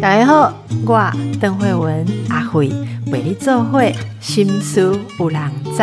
[0.00, 0.52] 大家好，
[0.84, 2.68] 我邓慧文阿慧
[3.06, 5.82] 为你做会心思有人知。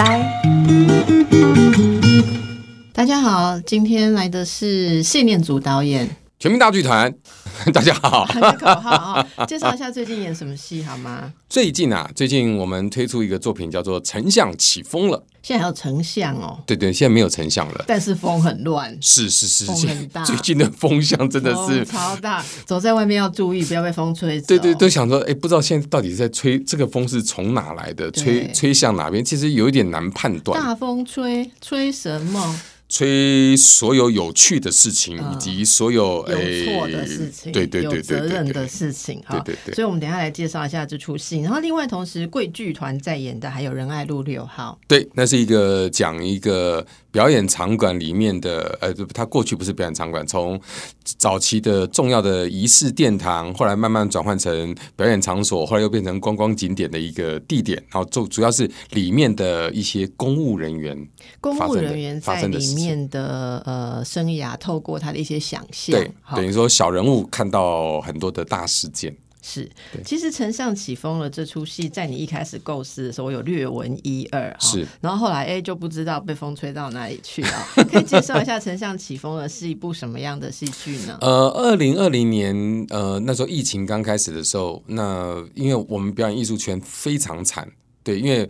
[2.94, 6.10] 大家好，今天来的是谢念祖导演。
[6.39, 7.13] 全民大剧团，
[7.74, 8.26] 大家好。
[8.58, 8.92] 口号
[9.35, 11.33] 啊，介绍一下最近演什么戏好吗？
[11.49, 15.17] 最近啊，最近我们推出一个作品叫做《丞相起风了》。
[15.44, 16.57] 现在还有丞相哦。
[16.66, 17.84] 对对，现在没有丞相了。
[17.85, 18.98] 但是风很乱。
[19.02, 20.23] 是是是，风很大。
[20.23, 24.48] 最近的风向真的是超大，走在外面要注意，不要被风吹走。
[24.48, 29.26] 对对，都想说，哎，不知道现在到底在吹这个风是从哪来的，吹吹向哪边？
[29.26, 30.57] 其实有一点难判断。
[30.57, 32.62] 大风吹，吹什么？
[32.89, 36.35] 吹所有有趣的事情，以及所有有
[36.66, 39.75] 错的事情，对对对有责任的事情，对对对。
[39.75, 41.39] 所以，我们等下来介绍一下这出戏。
[41.41, 44.77] 然后，另外同时，贵剧团在演的还有仁爱路六号。
[44.88, 46.85] 对，那是一个讲一个。
[47.12, 50.62] 表演场馆里面的，呃，它过去不是表演场馆，从
[51.03, 60.95] 早期的重要的仪式殿堂，后来慢慢转换成表演场所，后来又变成观光景点的一个地点，然后主主要是里面的一些公务人员，
[61.41, 62.79] 公务人员在里面
[63.10, 69.16] 的呃生涯，透过他的一些想象，对，等于说小人物看到很多的大事件。
[69.42, 69.68] 是，
[70.04, 77.68] 其实《丞相起风了》这出戏，在你一开始构思的时候，我有略闻一二，是，然后后来哎就不知道被风吹到哪里去了。
[77.90, 81.18] 可以介绍一下《丞相起风了》是一部什么样的戏剧呢？
[81.22, 87.66] 呃，二零二零年，呃，那时候疫情刚开始的时候，那因为我们表演艺术圈非常惨，
[88.04, 88.48] 对，因为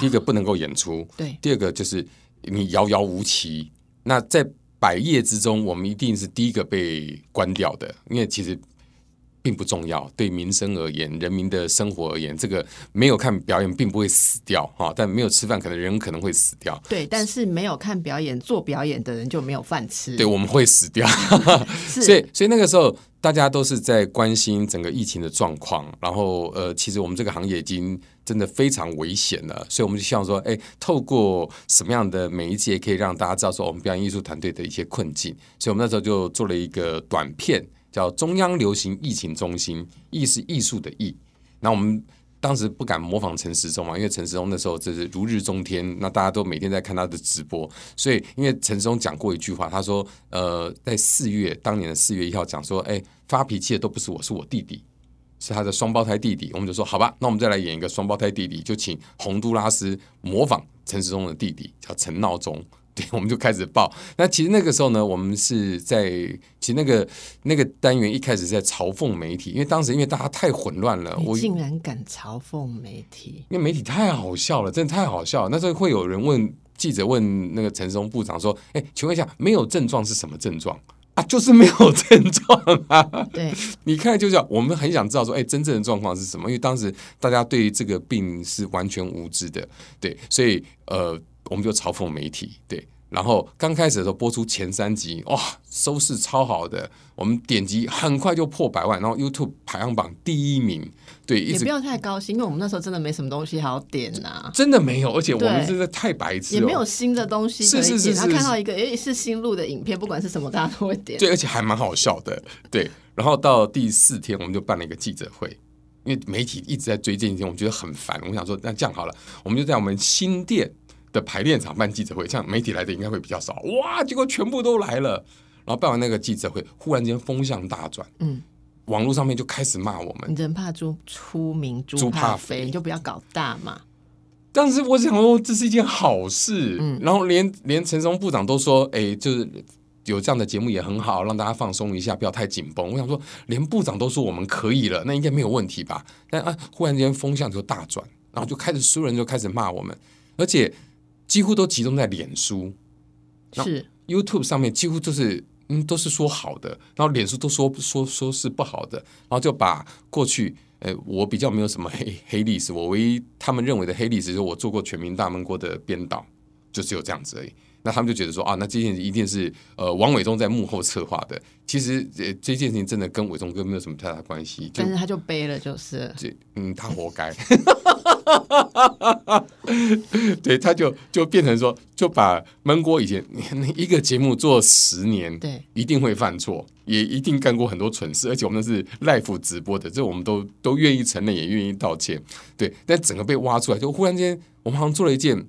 [0.00, 2.04] 第一个不能够演出，对，第二个就是
[2.44, 3.70] 你遥遥无期。
[4.04, 4.46] 那在
[4.78, 8.58] 百业之中，我们一定是第一个被关掉的，因为其实。
[9.44, 16.80] 并不重要，对民生而言，人民的生活而言，这个没有看表演并不会死掉哈，但没有吃饭，可能人可能会死掉。
[16.88, 20.16] 对，但是没有看表演、做表演的人就没有饭吃。
[20.16, 21.04] 对，我们会死掉。
[21.90, 37.64] 所以，所以那个时候大家都是在关心整个疫情的状况，然后呃，其实我们这个行业已经真的非常危险了，所以我们就希望说，哎，透过什么样的媒介可以让大家知道说我们表演艺术团队的一些困境，所以我们那时候就做了一个短片。
[37.92, 41.14] 叫中央流行疫情中心，艺是艺术的艺。
[41.60, 42.02] 那我们
[42.40, 47.68] 当时不敢模仿陈时中嘛，因为陈时中那时候就是如日中天，那大家都每天在看他的直播。
[47.94, 52.98] 所以，因为陈时中讲过一句话，他说：“呃，在四月当年的四月一号讲说，哎，
[53.28, 54.82] 发脾气的都不是我，是我弟弟，
[55.42, 62.62] 是他的双胞胎弟弟。”我们就说：“好吧，那我们再来演一个双胞胎弟弟，就请洪都拉斯模仿陈时中的弟弟，叫陈闹钟。
[62.94, 63.90] ”对，我们就开始报。
[64.18, 66.10] 那其实那个时候呢，我们是在
[66.60, 67.08] 其实那个
[67.44, 75.48] 那个单元一开始在嘲讽媒体，因为当时因为大家太混乱了，我竟然敢嘲讽媒体，因为媒体太好笑了，真的太好笑了。
[75.50, 80.78] 那时候会有人问记者问那个陈松部长说：“哎，请问一下，没有症状是什么症状
[81.14, 81.22] 啊？
[81.24, 83.02] 就是没有症状啊。
[83.32, 83.52] ”对，
[83.84, 86.48] 你看就叫我们很想知道说，哎，真正的状况是什么？
[86.48, 89.68] 因为当时大家对于这个病是完全无知的，
[90.00, 91.20] 对，所以呃。
[91.50, 100.90] 我们就嘲讽媒体，对，然后刚开始的时候播出前三集，哇，收视超好的，我们点击很快就破百万，然后 YouTube 排行榜第一名，
[101.26, 115.48] 对，也不要太高兴，因为我们那时候真的没什么东西好点呐，真的没有，而且我们真的太白痴，也没有新的东西，是是是，他看到一个诶是新录的影片，不管是什么，大家都会点，对，而且还蛮好笑的，对，然后到第四天我们就办了一个记者会，
[116.04, 120.70] 因为媒体一直在追这件事情，我觉得很烦，我想说那这样好了，我们就在我们新店。
[121.12, 123.52] 的排练场办记者会，像媒体来的应该会比较少
[123.82, 125.22] 哇，结果全部都来了。
[125.66, 128.40] 然后办完那个记者会，忽然间风向大转，嗯，
[128.86, 133.80] 网络上面就开始骂我们，人怕猪出名，猪怕肥，你就不要搞大嘛。
[134.52, 139.48] 但是我想说，这是一件好事，嗯，然后连连陈松部长都说，哎，就是
[140.06, 142.92] 有这样的节目也很好，让大家放松一下，不要太紧绷。
[142.92, 146.04] 我想说，连部长都说我们可以了，那应该没有问题吧？
[146.30, 149.96] 但啊，忽然间风向就大转，然后就开始所有人就开始骂我们，
[150.36, 150.72] 而且。
[151.28, 152.74] 几乎都集中在脸书，
[153.54, 155.42] 是 YouTube 上面几乎就是
[155.72, 166.24] 嗯都是说好的，然后脸书都说说说是不好的，然后就把过去呃我比较没有什么黑黑历史，我唯一他们认为的黑历史就是我做过《全民大闷锅》的编导，
[166.70, 167.52] 就只有这样子而已。
[167.84, 171.40] 那他们就觉得说啊，那这件事一定是呃王伟忠在幕后策划的。
[171.66, 174.70] 其实呃这件事情真的跟伟忠哥没有什么太大关系。
[174.74, 177.34] 但是他就背了，就是这嗯他活该。
[180.42, 183.24] 对，他就就变成说，就把闷锅以前
[183.76, 192.22] 一个节目做十年，对，一定会犯错，也一定干过很多蠢事，而且我们是 live 直播的，这我们都都愿意承认，也愿意道歉。
[192.56, 195.46] 对，但整个被挖出来，就忽然间我们好像做了一件。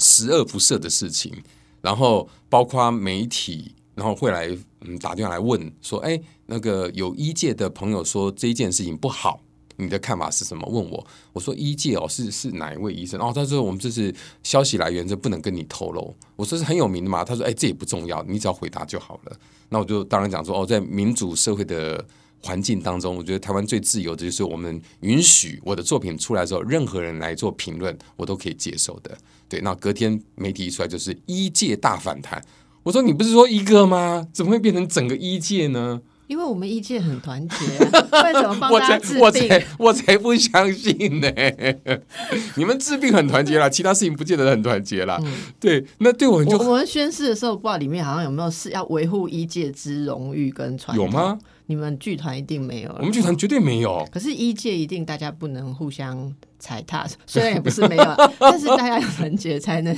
[0.00, 1.32] 十恶不赦的事情，
[1.80, 4.48] 然后包括媒体然后会来
[4.80, 9.40] 嗯打电话来问说，哎，那个有医界的朋友说这一件事情不好，
[9.76, 10.66] 你的看法是什么？
[10.68, 13.20] 问我，我说医界哦是是哪一位医生？
[13.20, 16.14] 哦，他说我们这是消息来源，这不能跟你透露。
[16.36, 19.36] 我说是很有名的嘛，他说哎这也不重要，你只要回答就好了。
[19.68, 22.04] 那我就当然讲说哦，在民主社会的
[22.42, 29.16] 环境当中，我觉得台湾最自由的就是我们允许我的作品出来之后，任何人来做评论，我都可以接受的。
[29.48, 32.44] 对，那隔天媒体一出来就是医界大反弹。
[32.82, 34.28] 我说你不是说一个吗？
[34.32, 36.02] 怎么会变成整个医界呢？
[36.26, 39.20] 因为我们医界很团结，为什么帮我才大家治病？
[39.20, 41.28] 我才我才不相信呢！
[42.56, 45.20] 你们治病很团结啦，其他事情不见得很团结啦。
[45.60, 51.04] 对，那对我们就我我们宣誓的时候，不知道里面好像有没有是要维护医界之荣誉跟传统？
[51.06, 51.38] 有吗？
[51.66, 54.06] 你们剧团一定没有，我们剧团绝对没有。
[54.12, 59.96] 可是一届一定大家不能互相踩踏， 虽然也不是没有，但是大家要团结才能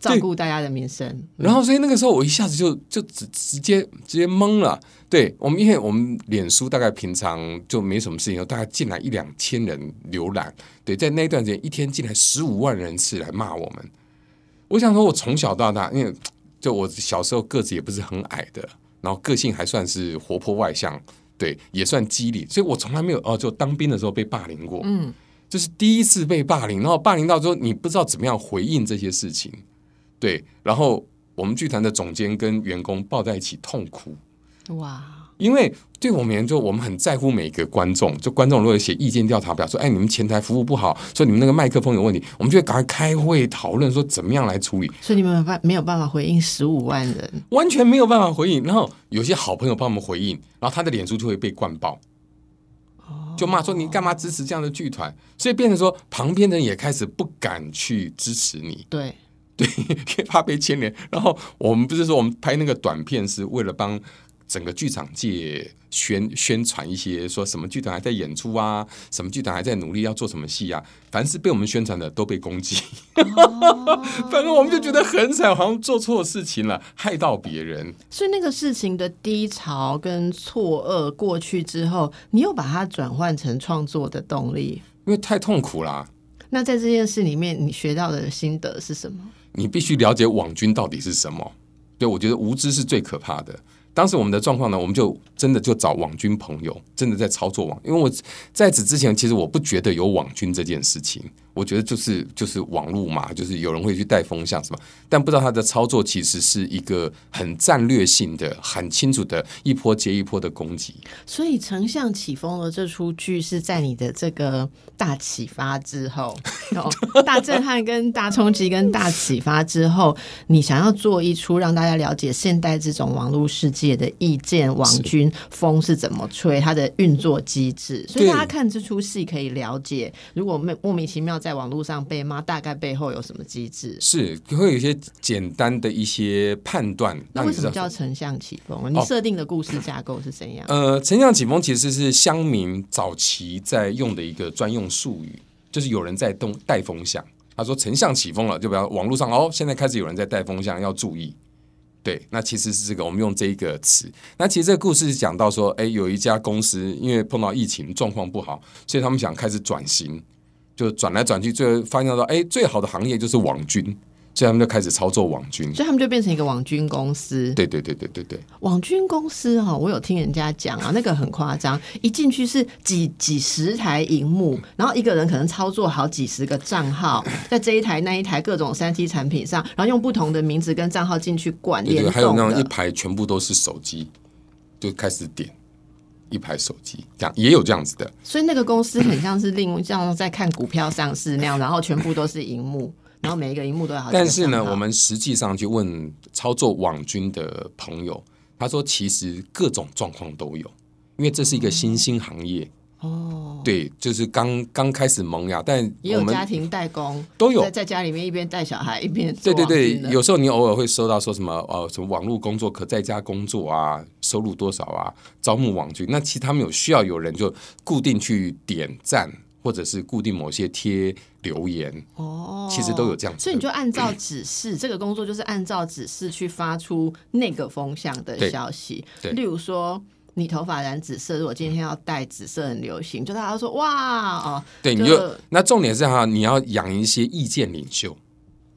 [0.00, 1.06] 照顾大家的民生。
[1.36, 4.78] 然后，所以那个时候我一下子就就直直接直接懵了。
[5.08, 7.38] 对我们，因为我们脸书大概平常
[7.68, 10.52] 就没什么事情，大概进来一两千人浏览。
[10.84, 13.90] 对，在那段时间，一天进来十五万人次来骂我们。
[14.68, 16.12] 我想说，我从小到大，因为
[16.60, 18.68] 就我小时候个子也不是很矮的，
[19.00, 21.00] 然后个性还算是活泼外向，
[21.38, 24.80] 对，也算机灵，所以我从来没有哦，就当兵的时候被霸凌过。
[24.84, 25.12] 嗯，
[25.48, 29.52] 就是第一次被霸凌，然后霸凌到之后，你不知道怎么样回应这些事情，
[30.18, 34.16] 对，然后我们剧团的总监跟员工抱在一起痛哭，
[34.76, 48.62] 哇，因为对我们而言，就我们很在乎每个观众，就观众如果写意见调查表说，哎，你们前台服务不好，说你们那个麦克风有问题，我们就会赶快开会讨论说怎么样来处理，所以你们没有办没有办法回应十五万人，完全没有办法回应。
[48.64, 51.98] 然后有些好朋友帮我们回应，然后他的脸书就会被灌爆。
[53.36, 59.14] 就骂说你干嘛支持这样的剧团，所以变成说旁边的人也开始不敢去支持你，对，
[59.54, 59.68] 对，
[60.26, 60.92] 怕被牵连。
[61.10, 64.00] 然后我们不是说我们拍那个短片是为了帮
[64.48, 72.76] 整个剧场界宣宣传一些，说什么剧团还在演出啊，什么剧团还在努力要做什么戏啊，凡是被我们宣传的都被攻击。
[74.30, 77.94] 反正我们就觉得很惨，好像做错事情了，害到别人。
[78.10, 84.82] 所以那个事情的低潮跟错愕过去之后，你又把它转换成创作的动力。
[85.06, 86.08] 因为太痛苦啦，
[86.50, 89.18] 那在这件事里面，你学到的心得是什么？
[89.52, 91.52] 你必须了解网军到底是什么。
[91.98, 93.58] 对我觉得无知是最可怕的。
[93.96, 97.80] 当时我们的状况呢，我们就真的就找网军朋友，真的在操作网。
[97.82, 98.12] 因为我
[98.52, 101.22] 在此之前，其实我不觉得有网军这件事情，
[101.56, 110.94] 我觉得就是就是网络嘛，就是有人会去带风向什么，但不知道他的操作其实是一个很战略性的、很清楚的一波接一波的攻击。
[111.24, 114.68] 所以，丞相起风了这出剧是在你的这个
[114.98, 116.36] 大启发之后，
[116.76, 116.92] 哦、
[117.24, 120.14] 大震撼、跟大冲击、跟大启发之后，
[120.48, 128.04] 你想要做一出让大家了解现代这种网络世界的意见网军风是怎么吹，它的运作机制。
[128.08, 133.96] 所以大家看这出戏可以了解，如果莫莫名其妙在网络上被骂，大概背后有什么机制。
[134.00, 138.92] 是会有一些简单的一些判断，那为什么叫丞相起风？
[138.92, 140.66] 你设定的故事架构是怎样？
[140.68, 145.40] 呃，丞相起风其实是乡民早期在用的一个专用术语，
[145.70, 147.24] 就是有人在动带风向。
[147.56, 151.32] 他说丞相起风了，就比方网络上哦，现在开始有人在带风向，要注意。
[152.02, 154.10] 对，那其实是这个，我们用这一个词。
[154.36, 160.20] 那其实这个故事是讲到说，哎，有一家公司因为碰到疫情状况不好，所以他们想开始转型，
[160.76, 163.82] 就转来转去，最后发现到，哎，最好的行业就是网军，
[164.34, 165.74] 所以他们就开始操作网军。
[165.74, 167.50] 所以他们就变成一个网军公司。
[167.54, 182.62] 对对对对对对，网军公司哈、我有听人家讲啊，那个很夸张，一进去是几几十台荧幕，然后一个人可能操作好几十个账号， 在这一台那一台各种三 T 产品上，然后用不同的名字跟账号进去灌联对对，还有那种一。
[182.64, 184.08] 排全部都是手机，
[184.78, 185.48] 就开始点
[186.30, 188.10] 一排手机，这样也有这样子的。
[188.22, 198.22] 所以那个公司很像是另像在看股票上市那样，然后全部都是荧幕， 然后每一个荧幕都有好但是呢，我们实际上去问操作网军的朋友，
[198.58, 200.70] 他说其实各种状况都有，
[201.16, 202.68] 因为这是一个新兴行业。
[203.00, 215.12] 哦，对，就是刚刚开始萌芽，但也有家庭代工，都有在在家里面一边带小孩一边做对对对有时候你偶尔会收到说什么呃什么网络工作可在家工作啊，收入多少啊，
[215.42, 216.06] 招募网军。
[216.08, 217.52] 那其实他们有需要有人就
[217.84, 219.30] 固定去点赞，
[219.62, 223.44] 或者是固定某些贴留言，哦，其实都有这样子。
[223.44, 229.04] 所以你就按照指示，这个工作就是按照指示去发出那个风向的消息。
[229.20, 230.02] 对例如说，
[230.38, 238.14] 你头发染紫色，如果今天要戴紫色很流行，就大家说哇哦，对，你就就那重点是哈，你要养一些意见领袖，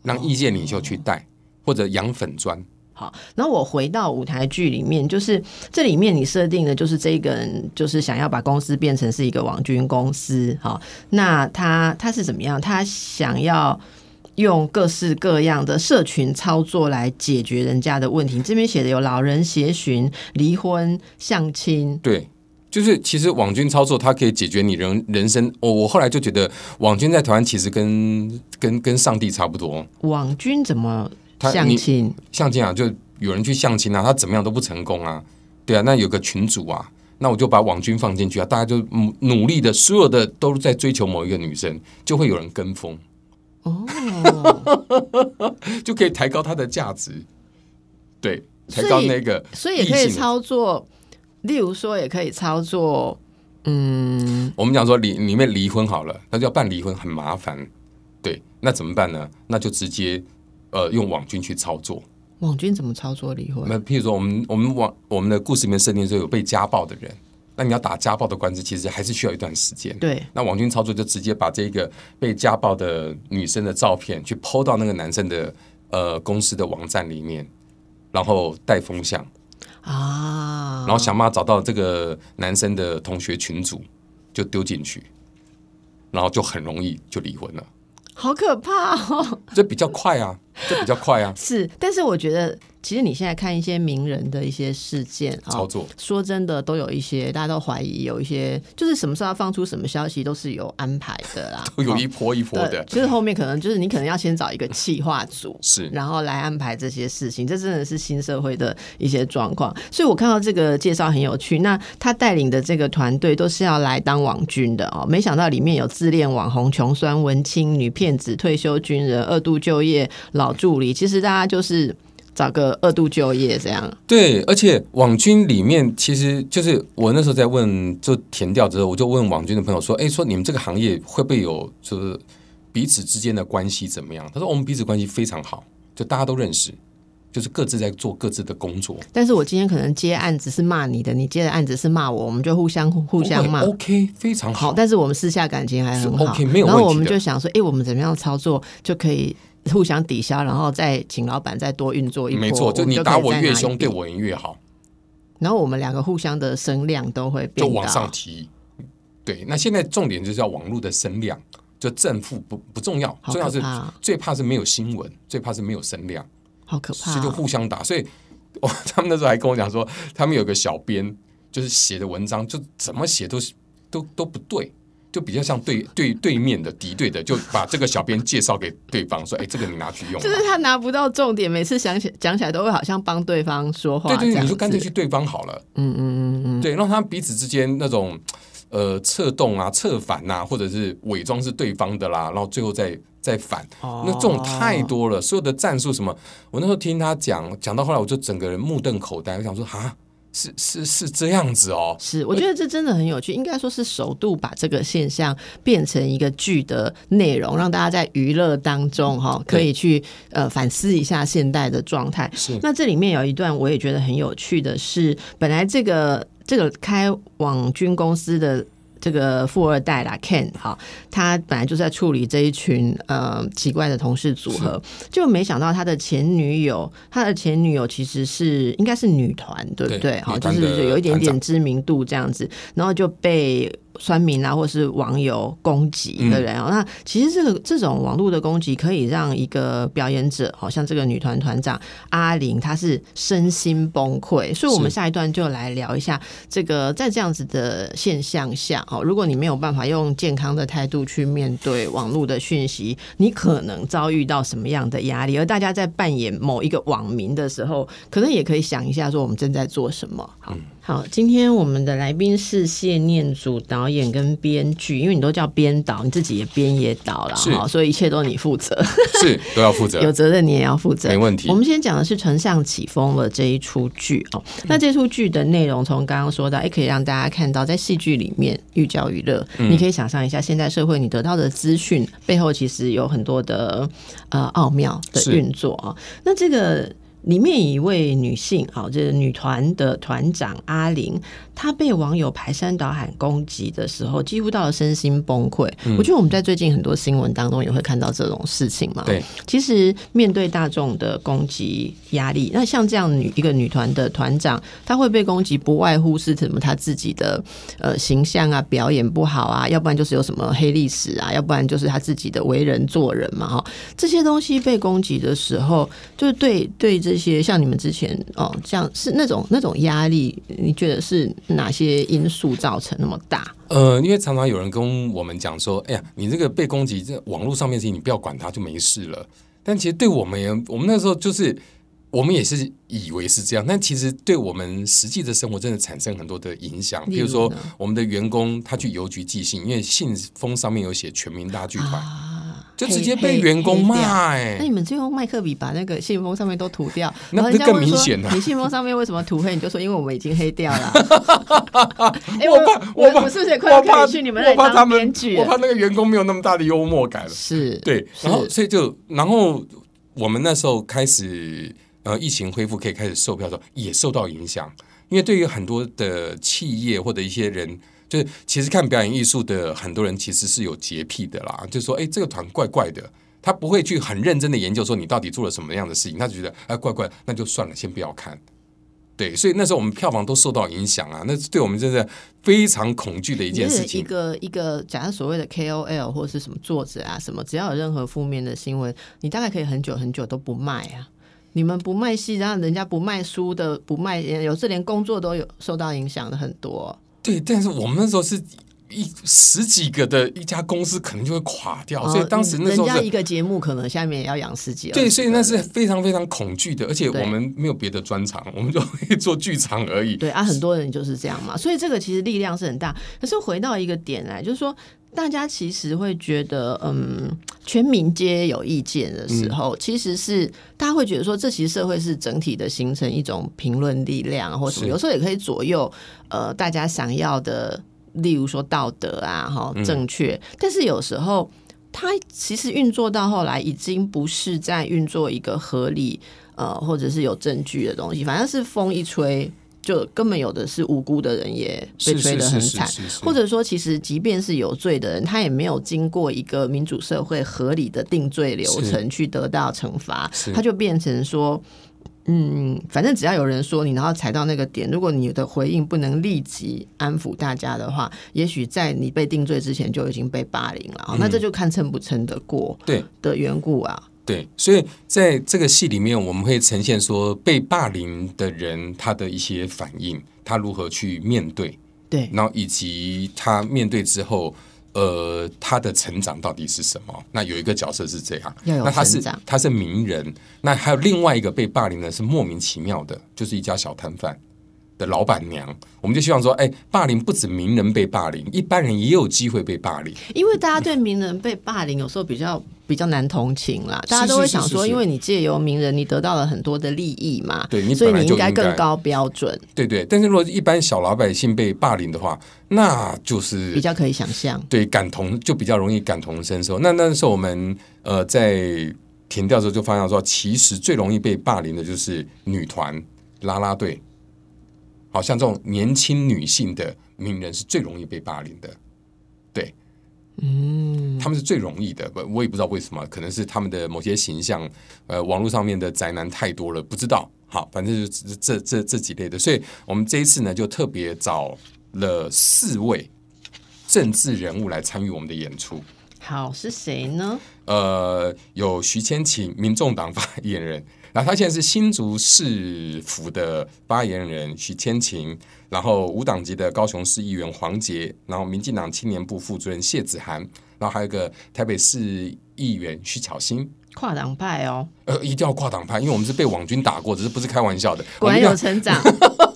[0.01, 1.28] 让意见领袖去带，
[1.66, 2.63] 或者养粉砖。
[2.94, 12.60] 好，然后我回到舞台剧里面，就是这里面你设定的就是这个人就是想要把公司变成是一个网军公司，好，那他他是怎么样？
[12.62, 13.78] 他想要。
[14.39, 18.41] 用各式各样的社群操作来解决人家的问题。
[18.41, 22.27] 这边写的有老人协寻、离婚、相亲，对，
[22.72, 25.53] 就是其实网军操作它可以解决你人人生。
[25.60, 29.86] 我我后来就觉得网军在台湾其实跟跟跟上帝差不多。
[30.01, 32.13] 网军怎么相亲？
[32.31, 32.86] 相亲啊，就
[33.19, 35.22] 有人去相亲啊，他怎么样都不成功啊。
[35.65, 42.98] 对啊，那有个群主啊，那我就把网军放进去啊，大家就努努力的，所有的都在追求某一个女生，就会有人跟风。
[43.63, 43.86] 哦，
[45.84, 47.12] 就可以抬高它的价值，
[48.22, 50.88] 对，抬高那个，所以也可以操作。
[51.42, 53.18] 例如说，也可以操作。
[53.66, 57.66] 嗯，我们讲说离里面离婚好了，那就要办离婚很麻烦。
[58.22, 59.30] 对，那怎么办呢？
[59.48, 60.22] 那就直接
[60.72, 62.04] 呃用网军去操作。
[62.40, 63.66] 网军怎么操作离婚？
[63.68, 67.12] 那譬如说，我们我们网我们的故事里面设定说有被家暴的人。
[67.60, 69.94] 那你要打家暴的官司，其实还是需要一段时间。
[70.00, 75.54] 对，那网军操作就直接把这个被家暴的女生的照片去抛到那个男生的
[75.89, 77.46] 呃公司的网站里面，
[78.13, 79.20] 然后带风向
[79.82, 83.84] 啊，然后想办法找到这个男生的同学群组，
[84.32, 85.04] 就丢进去，
[86.12, 87.63] 然后就很容易就离婚了。
[88.13, 89.42] 好可怕哦！
[89.54, 91.34] 这比较快啊，这比较快啊。
[91.38, 92.58] 是，但是我觉得。
[92.82, 102.82] 其实你现在看一些名人的一些事件啊操作，说真的，都有一些大家都怀疑有一些，就是什么时候要放出什么消息都是有安排的啦， 都有一波一波的。
[102.86, 107.46] 就是后面可能就是你可能要先找一个企划组， 是，然后来安排这些事情。
[107.46, 109.75] 这真的是新社会的一些状况。
[109.92, 111.60] 所以我看到这个介绍很有趣。
[111.60, 120.94] 那他带领的这个团队都是要来当网军的哦，没想到里面有自恋网红、穷酸文青、女骗子、退休军人、二度就业老助理。
[120.94, 121.96] 其实大家就是。
[122.36, 132.18] 找个二度就业这样，对，而且网军里面其实就是我那时候在问，就填掉之后，我就问网军的朋友说：“哎，说你们这个行业会不会有就是
[132.72, 135.62] 彼此之间的关系怎么样？”他说：“我们彼此关系非常好，
[135.94, 136.72] 就大家都认识，
[137.34, 138.96] 就是各自在做各自的工作。
[139.12, 144.72] 但是我今天可能接案子是骂你的，你接的案子是骂我，我们就互相互相骂，OK，非常好。
[144.72, 149.36] 但是我们私下感情还很好，OK，没有然后我们就想说：哎，我们怎么样操作就可以？”
[149.74, 152.42] 互相抵消，然后再请老板再多运作一波。
[152.42, 154.58] 没错，就你打我越凶，对我人越好。
[155.40, 158.50] 然后我们两个互相的声量都会就往上提。
[159.24, 161.42] 对，那现在重点就是要网络的声量，
[161.80, 163.62] 就正负不不重要，重要是
[164.02, 166.26] 最怕是没有新闻，最怕是没有声量，
[166.66, 167.12] 好可怕。
[167.12, 167.82] 所以就互相打。
[167.84, 168.06] 所以，
[168.62, 171.16] 我他们那时候还跟我讲说，他们有个小编，
[171.52, 173.54] 就是写的文章就怎么写都是
[173.90, 174.72] 都都不对。
[175.12, 184.16] 就比较像对对对面的敌对的，就把这个小编介绍给对方，说：“哎，这个你拿去用。”就是他拿不到重点，每次想起讲起来都会好像帮对方说话。
[184.16, 185.62] 对对，你就干脆去对方好了。
[185.75, 188.20] 嗯嗯嗯嗯，对，让他彼此之间那种
[188.70, 193.68] 呃策动啊、策反呐，或者是伪装是对方的啦，然后最后再再反。
[193.82, 196.16] 那这种太多了，所有的战术什么，
[196.51, 199.96] 我那时候听他讲，讲到后来我就整个人目瞪口呆，我想说啊。
[200.32, 212.30] 是是是这样子哦，是我觉得这真的很有趣，应该说是首度把这个现象变成一个剧的内容，让大家在娱乐当中哈可以去呃反思一下现代的状态。
[212.36, 218.66] 是那这里面有一段我也觉得很有趣的是，本来这个这个开网军公司的。
[219.00, 220.77] 这个富二代啦，Ken 哈，
[221.10, 230.20] 他本来就在处理这一群呃奇怪的同事组合，就没想到他的前女友，他的前女友其实是应该是女团，对不对？
[230.22, 233.72] 好，就是有一点点知名度这样子，然后就被。
[233.98, 241.79] 酸民啊，或是网友攻击的人哦，那其实这个这种网络的攻击，可以让一个表演者，好像这个女团团长
[242.10, 244.53] 阿玲，她是身心崩溃。
[244.53, 246.19] 所以，我们下一段就来聊一下
[246.50, 255.38] 这个在这样子的现象下，哦，如果你没有办法用健康的态度去面对网络的讯息，你可能遭遇到什么样的压力？
[255.38, 260.29] 而大家在扮演某一个网民的时候，可能也可以想一下，说我们正在做什么。
[260.39, 260.55] 好。
[260.81, 268.76] 好，今天我们的来宾是谢念祖导演跟编剧，因为你都叫编导，你自己也编也导了，哈，所以一切都你负责，
[269.22, 271.48] 是都要负责， 有责任你也要负责，没问题。
[271.50, 283.88] 我们先讲的是《丞相起风了》这一出剧哦，那这出剧的内容从刚刚说到，也可以让大家看到，在戏剧里面寓教于乐，你可以想象一下，现在社会你得到的资讯背后其实有很多的
[284.30, 285.96] 呃奥妙的运作啊。
[286.24, 286.92] 那这个。
[287.24, 291.20] 里面一位女性，好，这是女团的团长阿玲，
[291.62, 295.70] 她被网友排山倒海攻击的时候，几乎到了身心崩溃。
[295.98, 299.04] 我觉得我们在最近很多新闻当中也会看到这种事情嘛。
[299.06, 307.44] 对，其实面对大众的攻击压力，那像这样女一个女团的团长，她会被攻击，不外乎是什么她自己的
[307.78, 313.46] 呃形象啊、表演不好啊，要不然就是有什么黑历史啊，要不然就是她自己的为人做人嘛。
[313.46, 313.66] 哈，
[313.98, 323.56] 这些东西被攻击的时候，就是对对这些像你们之前哦，这样是那种那种压力，你觉得是哪些因素造成那么大？
[323.68, 329.27] 呃，因为常常有人跟我们讲说，哎呀，你这个被攻击，这网络上面事情你不要管它就没事了。
[329.63, 331.56] 但其实对我们，我们那时候就是
[332.10, 337.06] 我们也是以为是这样，但其实对我们实际的生活真的产生很多的影响。
[337.06, 342.03] 比如说，我们的员工他去邮局寄信，因为信封上面有写全民大剧团。
[342.80, 343.98] 就直接被员工骂
[344.32, 344.56] 哎！
[344.58, 348.30] 那你们就用麦克笔把那个信封上面都涂掉，那不更明显了？
[348.34, 349.54] 你信封上面为什么涂黑？
[349.54, 350.94] 你就说因为我们已经黑掉了。
[352.40, 355.36] 哎，我 怕我我是不是快要可以去你们那当编剧？
[355.36, 357.30] 我怕那个员工没有那么大的幽默感了。
[357.30, 359.62] 是，对，然后所以就然后
[360.14, 364.72] 我们那时候开始呃疫情恢复可以开始售票的时候，也受到影响，
[365.10, 367.78] 因为对于很多的企业或者一些人。
[368.10, 373.08] 就是其实看表演艺术的很多人其实是有洁癖的啦，就是说，哎，这个团怪怪的，
[373.42, 378.38] 他不会去很认真的研究说你到底做了什么样的事情，他就觉得哎怪怪，那就算了，先不要看。
[379.16, 382.08] 对，所以那时候我们票房都受到影响啊，那对我们真的
[382.42, 384.00] 非常恐惧的一件事情。
[384.00, 391.10] 一个一个，假设所谓的 KOL 或者是什么作者啊，什么只要有任何负面的新闻，你大概可以很久很久都不卖啊。
[391.51, 396.98] 你们不卖戏，然后人家不卖书的，不卖，有时连工作都有受到影响的很多。
[397.22, 398.42] 对，但是我们那时候是
[398.90, 404.90] 一十几个的一家公司，可能就会垮掉，所以当时那时候人家一个节目可能下面也要养十几。
[404.92, 410.16] 对，所以那是非常非常恐惧的，而且我们没有别的专长，我们就会做剧场而已。
[410.18, 412.96] 对啊，很多人就是这样嘛，所以这个其实力量是很大。
[413.22, 414.76] 可是回到一个点来，就是说。
[415.16, 417.30] 大家其实会觉得，嗯，
[417.66, 420.46] 全民皆有意见的时候，其实是
[420.78, 425.92] 大家会觉得说，这其实社会是整体的形成一种评论力量，或什么，有时候也可以左右
[426.30, 427.82] 呃大家想要的，
[428.13, 430.39] 例如说道德啊，哈，正确。
[430.60, 431.50] 但是有时候，
[431.91, 436.19] 它其实运作到后来，已经不是在运作一个合理
[436.56, 439.52] 呃，或者是有证据的东西，反正是风一吹。
[439.89, 441.75] 就根本有的是无辜的人也
[442.06, 442.88] 被吹得很惨，
[443.23, 451.60] 或者说，其实即便是有罪的人，他也没有经过一个民主社会合理的定罪流程去得到惩罚，他就变成说，
[452.25, 463.04] 嗯，反正只要有人说你，然后踩到那个点，如果你的回应不能立即安抚大家的话，也许在你被定罪之前就已经被霸凌了，那这就看撑不撑得过对。
[463.23, 464.04] 的缘故啊。
[464.30, 471.76] 对，所以在这个戏里面，我们会呈现说被霸凌的人他的一些反应，他如何去面对，
[472.08, 474.54] 对，然后以及他面对之后，
[474.94, 477.24] 呃，他的成长到底是什么？
[477.32, 484.39] 那有一个角色是这样，那他是他是名人，那还有另外一个被霸凌的是莫名其妙的，就是一家小摊贩。
[485.00, 490.13] 的老板娘，我们就希望说，哎，霸凌不止名人被霸凌，一般人也有机会被霸凌。
[490.36, 499.58] 因为大家对名人被霸凌有时候比较比较难同情啦，大家都会想说，因为你借由名人，你得到了很多的利益嘛，对你，所以你应该更高标准。
[499.75, 506.80] 对对，但是如果一般小老百姓被霸凌的话，那就是比较可以想象，对，感同就比较容易感同身受。
[506.80, 508.91] 那那时候我们呃在
[509.30, 512.99] 填调的时候就发现说，其实最容易被霸凌的就是女团
[513.41, 514.02] 啦啦队。
[515.12, 518.69] 好像这种年轻女性的名人是最容易被霸凌的，
[519.52, 519.73] 对，
[520.41, 524.69] 嗯，他们是最容易的，我也不知道为什么，可能是他们的某些形象，
[525.08, 527.30] 呃，网络上面的宅男太多了，不知道。
[527.47, 531.58] 好，反正就这这这几类的，所以我们这一次呢，就特别找
[531.93, 533.10] 了四位
[533.88, 535.82] 政治人物来参与我们的演出。
[536.19, 537.39] 好，是谁呢？
[537.65, 540.86] 呃，有徐千晴，民众党发言人。
[541.12, 545.36] 然后他现在是新竹市府的发言人徐千晴，
[545.69, 550.41] 然后无党籍的高雄市议员黄杰，然后民进党青年部副主任谢子涵，
[550.77, 553.69] 然后还有个台北市议员徐巧芯。
[553.95, 558.05] 跨党派哦，呃，一定要跨党派，因为我们是被网军打过，只是不是开玩笑的。
[558.19, 559.01] 果然有成长。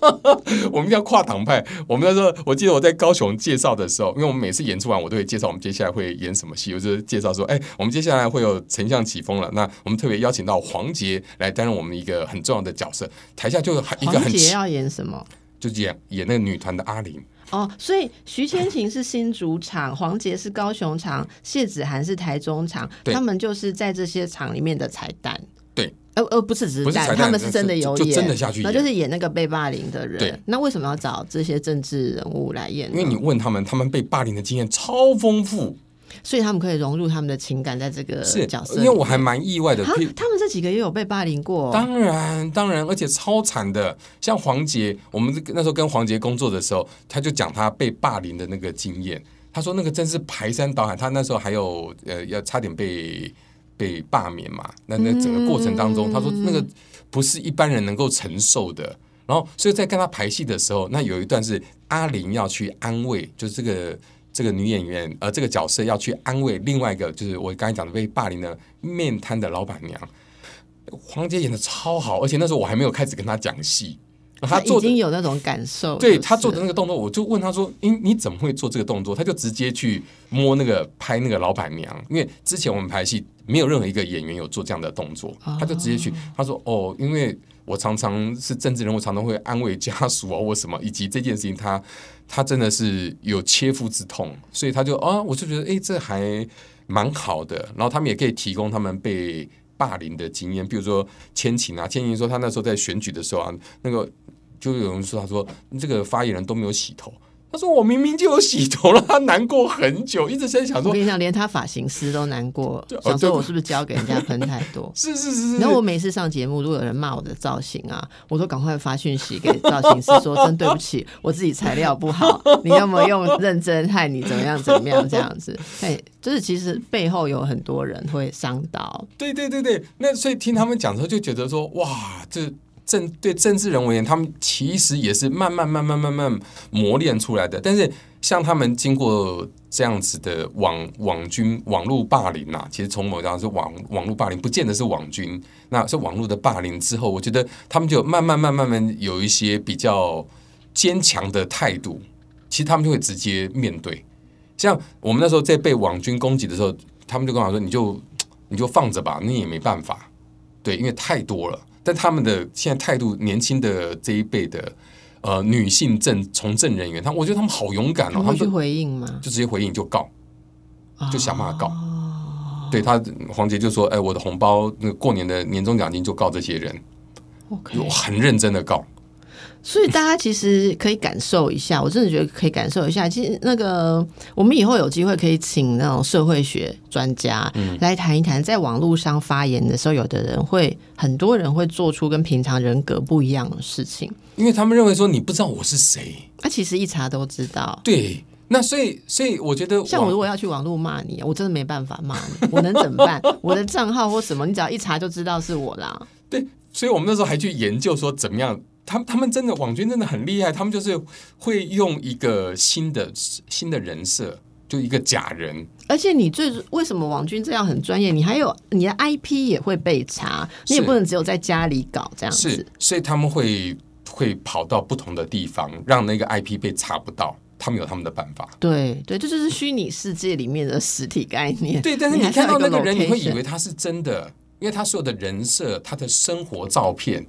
[0.71, 1.65] 我们要跨党派。
[1.87, 6.73] 我们那时候，我记得我在高雄介绍的时候，因为我们每次演出完，我都会介绍我们接下来会演什么戏。
[6.73, 9.49] 我就介绍说，哎，我们接下来会有丞相起风了。
[9.53, 13.09] 那我们特别邀请到黄杰来担任我们一个很重要的角色。
[13.35, 15.25] 台下就一个很杰要演什么？
[15.69, 17.23] 就演演那个女团的阿玲。
[17.51, 25.39] 哦，所以徐千晴是新主场，黄杰是高雄场，谢子涵是台中场，他们就是在这些场里面的彩蛋。
[25.75, 30.17] 对，呃呃，不是只是蛋，他们是真的有演，真的下去，那就是演那个被霸凌的人。
[30.17, 32.89] 对，那为什么要找这些政治人物来演？
[32.91, 35.77] 因为你问他们，他们被霸凌的经验超丰富。
[36.21, 39.83] 所以他们可以融入他们的情感在这个角色，因为我还蛮意外的。
[39.83, 43.97] 他他们这几个也有被霸凌过，当然当然，而且超惨的。
[44.21, 49.23] 像黄杰，我们那时候跟黄杰工作的时候，他就讲他被霸凌的那个经验。
[49.51, 53.33] 他说那个真是排山倒海，他那时候还有呃要差点被
[53.77, 54.69] 被罢免嘛。
[54.85, 56.65] 那那整个过程当中，他说那个
[57.09, 58.83] 不是一般人能够承受的。
[59.25, 63.97] 然后所以在跟他排戏的时候，那有一段是阿玲要去安慰，就是这个。
[64.33, 70.09] 这个女演员，呃，这个角色要去安慰另外一个，就是我刚才讲的被霸凌的面瘫的老板娘。
[70.91, 73.97] 黄杰演的超好，而且那时候我还没有开始跟他讲戏，
[74.41, 75.97] 他已经有那种感受。
[75.97, 91.81] 对他做的那个动作，我就问他说：“你你怎么会做这个动作？”他就直接去摸那个拍那个老板娘，因为之前我们拍戏没有任何一个演员有做这样的动作，他就直接去他说：“哦，因为。”我常常是政治人物，常常会安慰家属啊，或什么，以及这件事情，他
[92.27, 96.47] 他真的是有切肤之痛，所以他就啊，我就觉得哎，这还
[96.87, 97.57] 蛮好的。
[97.75, 99.47] 然后他们也可以提供他们被
[99.77, 104.09] 霸凌的经验，比如说千晴啊，千晴说他那时候在选举的时候啊，那个
[104.59, 105.47] 就有人说他说
[105.79, 107.13] 这个发言人都没有洗头。
[107.53, 110.89] 他说：“我明明就有洗头了，他难过很久，一直在想说。
[110.89, 114.91] 我跟你讲，连他发型师都难过，想说我是不是交给人家喷太多？
[114.97, 115.57] 是是是。
[115.59, 125.55] 然后我每次上节目，如果有人骂我的造型啊，我都赶快发讯息给造型师说：真对不起，我自己材料不好，你要么用 认真害你怎么样怎么样这样子。
[125.81, 129.05] 哎，就是其实背后有很多人会伤到。
[129.15, 132.51] 对对对对，那所以听他们讲之后，就觉得说哇，这。”
[132.85, 136.39] 政对政治人而言，他们其实也是慢慢、慢慢、慢慢
[136.71, 137.59] 磨练出来的。
[137.61, 137.91] 但是，
[138.21, 150.25] 像他们经过这样子的网网军网络霸凌呐，其实从某角度是网网络霸凌，不见得是网军，那是网络的霸凌之后，我觉得他们就慢慢、慢慢、慢有一些比较
[150.73, 152.01] 坚强的态度。
[152.49, 154.05] 其实他们就会直接面对。
[154.57, 156.75] 像我们那时候在被网军攻击的时候，
[157.07, 157.99] 他们就跟我说：“你就
[158.49, 160.07] 你就放着吧，你也没办法。”
[160.61, 161.59] 对，因为太多了。
[161.83, 164.71] 但他们的现在态度，年轻的这一辈的
[165.21, 169.07] 呃女性政从政人员，他我觉得他们好勇敢哦，他们去回应吗？
[169.21, 170.09] 就直接回应就告，
[171.11, 171.71] 就想办法告。
[172.71, 176.75] 对他黄杰就说：“哎，我的红包那个过年的年终奖金就告这些人，
[177.73, 178.83] 有很认真的告。”
[179.65, 183.07] 所以大家其实可以感受一下，我真的觉得可以感受一下。
[183.07, 187.49] 其实那个我们以后有机会可以请那种社会学专家
[187.79, 197.79] 来谈一谈，在网络上发言的时候，有的人会很多人会做出跟平常人格不一样的事情，因为他们认为说你不知道我是谁，他其实一查都知道。
[197.85, 203.21] 对，那所以所以我觉得，像我如果要去网络骂你，我真的没办法骂你，我能怎么办？
[203.41, 206.05] 我的账号或什么，你只要一查就知道是我啦。
[206.29, 208.59] 对，所以我们那时候还去研究说怎么样。
[208.85, 210.99] 他们他们真的网军真的很厉害，他们就是
[211.37, 215.65] 会用一个新的新的人设，就一个假人。
[215.87, 218.11] 而且你最为什么网军这样很专业？
[218.11, 222.65] 你还有你的 IP 也会被查，你也不能只有在家里搞这样子。
[222.79, 223.75] 所以他们会
[224.09, 227.35] 会跑到不同的地方，让那个 IP 被查不到。
[227.59, 228.49] 他们有他们的办法。
[228.59, 231.81] 对对，这就是虚拟世界里面的实体概念。
[231.81, 237.25] 对，但是你看到那个人，你会以为他是真的，因为他所有的人设、他的生活照片。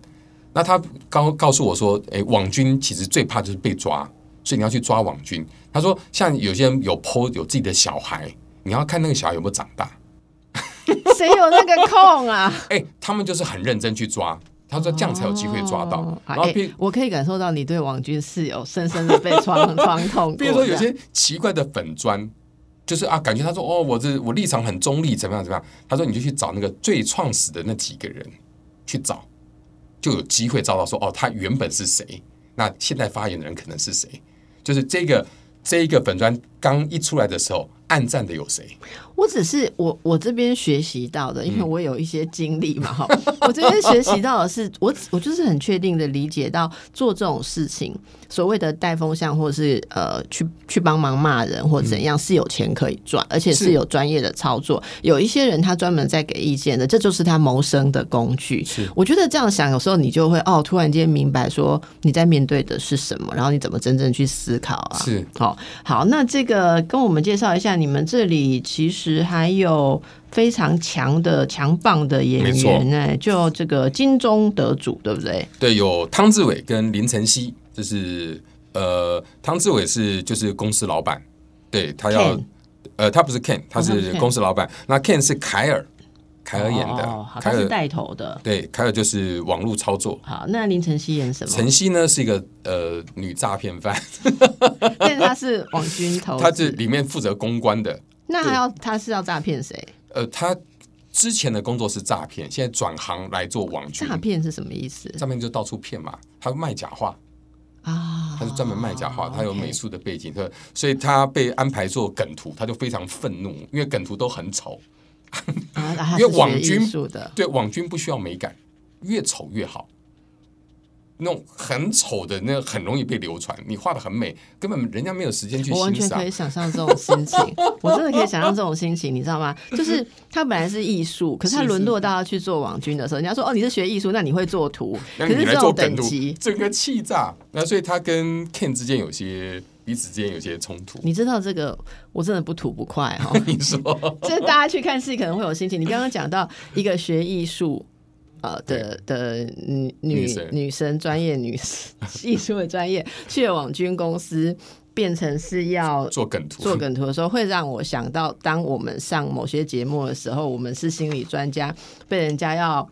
[0.55, 4.09] 那他告告诉我说：“哎，网军其实最怕就是被抓，
[4.45, 9.91] 所以你要去抓网军。”他说：“像有些人有 PO 有自己的小孩，你要看那个小孩有没有长大。
[11.17, 12.53] 谁有那个空啊？
[12.71, 14.39] 哎，他们就是很认真去抓。
[14.69, 16.17] 他说这样才有机会抓到。
[16.27, 16.45] 然后，
[16.77, 20.35] 我可以感受到你对网军是有深深的被创创痛。
[20.39, 22.29] 比如说有些奇怪的粉砖，
[22.87, 25.65] 就是啊，感觉他说哦，我这我立场很中立，怎么样怎么样？
[25.89, 28.25] 他说你就去找那个最创始的那几个人
[28.87, 29.25] 去找。”
[30.05, 32.23] 就有机会找到说哦，他原本是谁？
[32.55, 34.21] 那现在发言的人可能是谁？
[34.63, 35.27] 就是这个
[35.63, 38.77] 这一个粉砖刚一出来的时候，暗赞的有谁？
[39.17, 43.07] 我只是我我这边学习到的，因为我有一些经历嘛哈。
[43.47, 47.95] 我这边学习到的是，我我就是很确定的理解到，做这种事情，
[48.29, 54.83] 所谓的带风向，或者是呃去去帮忙骂人或怎样，是有钱可以赚，而且是有专业的操作。
[55.03, 58.65] 有一些人他专门在给意见的，这就是他谋生的工具。
[58.65, 64.99] 是，我觉得这样想，有时候你就会哦，突然间明白说你在面对的是什么，然后你怎么真正去思考啊？
[65.05, 69.04] 是，好，好，那这个跟我们介绍一下，你们这里其实。
[69.05, 75.47] 时还有非常强的、强棒的演员哎，就这个金钟得主，对不对？
[75.59, 81.23] 对，有汤志伟跟林晨曦，就是呃，汤志伟是就是公司老板，
[81.71, 82.41] 对他要
[82.97, 84.69] 呃，他不是 Ken，他是公司老板。
[84.87, 85.87] 那 Ken 是凯尔，
[86.43, 88.41] 凯尔演的，凯尔带头的。
[88.43, 90.19] 对，凯尔就是网络操作。
[90.23, 91.51] 好，那林晨曦演什么？
[91.51, 93.95] 晨曦呢是一个呃女诈骗犯，
[94.99, 98.01] 但是他是网军头子，她是里面负责公关的。
[98.27, 99.77] 那他要他是要诈骗谁？
[100.11, 100.57] 呃，他
[101.13, 104.09] 之前的工作是诈骗，现在转行来做网军。
[104.09, 107.17] 诈骗是什么意思诈骗就到处骗嘛，他卖假话，
[107.83, 108.37] 啊？
[108.39, 114.81] 他是专门卖假话，他有美术的背景，他所以他被安排做梗图，他就非常愤怒，因为梗图都很丑。
[116.19, 118.55] 因为网军的，对，网军不需要美感，
[119.03, 119.89] 越丑越好。
[121.17, 123.57] 那种很丑的，那很容易被流传。
[123.67, 126.31] 你画的很美，根本人家没有时间去欣赏我完全可以。
[126.31, 127.39] 想象这种心情，
[127.83, 129.55] 我真的可以想象这种心情，你知道吗？
[129.71, 137.33] 就是他本来是艺术，可是他沦落到要去做网军的时候，人家说哦你是学艺术，那你会做图，那你来可是这种做等级，，整个气炸。
[137.53, 140.99] 那所以他跟 Ken 之间有些彼此之间有些冲突。
[141.03, 141.79] 你知道这个
[142.13, 143.79] 我真的不吐不快哈、 你说
[144.23, 145.81] 就是大家去看戏可能会有心情。
[145.81, 147.87] 你刚刚讲到一个学艺术。
[148.45, 151.59] 呃的的女女女生专业女
[152.23, 154.55] 艺 术的专业去了网军公司，
[154.93, 161.75] 变成是要做梗图，做梗图的时候，会让我想到，当我们上某些节目的时候，我们是心理专家，
[162.07, 162.87] 被人家要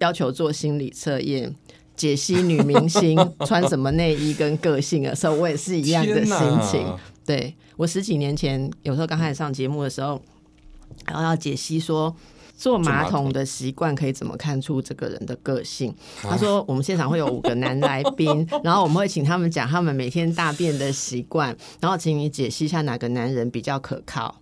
[0.00, 1.54] 要求做心理测验。
[1.94, 6.86] 解析女明星 穿什么内衣跟个性的时候，我也是一样的心哪情。
[7.24, 10.20] 对我十几年前，有时候刚开始上节目的时候，
[11.06, 12.14] 然后要解析说
[12.56, 15.94] 坐马桶的习惯可以怎么看出这个人的个性。
[16.20, 24.41] 他说我们现场会有五个男来宾， 然后我们会请他们讲他们每天大便的习惯，然后请你解析一下哪个男人比较可靠。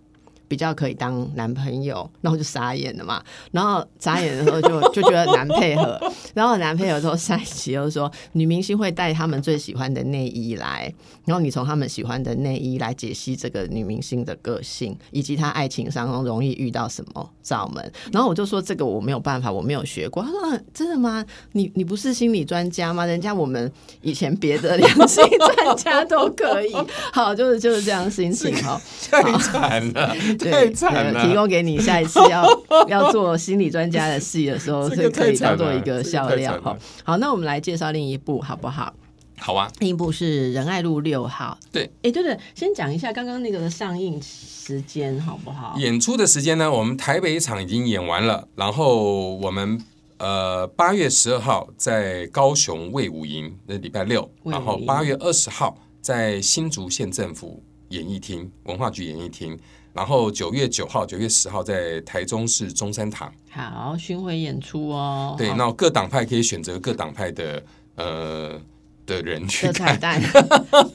[0.51, 3.23] 比较可以当男朋友，然后就傻眼了嘛。
[3.53, 5.97] 然后傻眼的时候就 就觉得难配合，
[6.33, 17.91] 然后难配合之后，下一期又说女明星会带他们最喜欢的内衣来，然后你从他们喜欢的内衣来解析这个女明星的个性，以及她爱情上容易遇到什么罩门。
[18.11, 20.21] 然后我就说这个我没有办法，我没有学过。
[20.21, 21.25] 他说、啊、真的吗？
[21.53, 23.05] 你你不是心理专家吗？
[23.05, 26.75] 人家我们以前别的两性专家都可以。
[27.13, 28.81] 好，就是就是这样心情哈。
[29.09, 31.35] 太惨了，对，太惨了提。
[31.35, 32.45] 供给你下一次要
[32.87, 36.77] 要做心理专家的戏的时候，这个是可以当做一个笑料哈。
[37.03, 38.93] 好，那我们来介绍另一部好不好？
[39.39, 41.57] 好啊，另一部是《仁爱路六号》。
[41.71, 45.75] 对，哎，对对，先讲一下刚刚那个的上映时间好不好？
[45.79, 49.83] 演出的时间呢，我们台北场已经演完了，然后我们
[50.19, 59.57] 呃八月十二号在高雄卫武营，那礼拜六，然后八月二十号在新竹县政府演艺厅文化局演艺厅，
[59.93, 63.31] 然后九月九号、九月十号在台中市中山堂。
[63.49, 65.35] 好，巡回演出哦。
[65.37, 67.63] 对，那各党派可以选择各党派的
[67.95, 68.61] 呃
[69.05, 69.99] 的人去的彩看。
[69.99, 70.21] 蛋，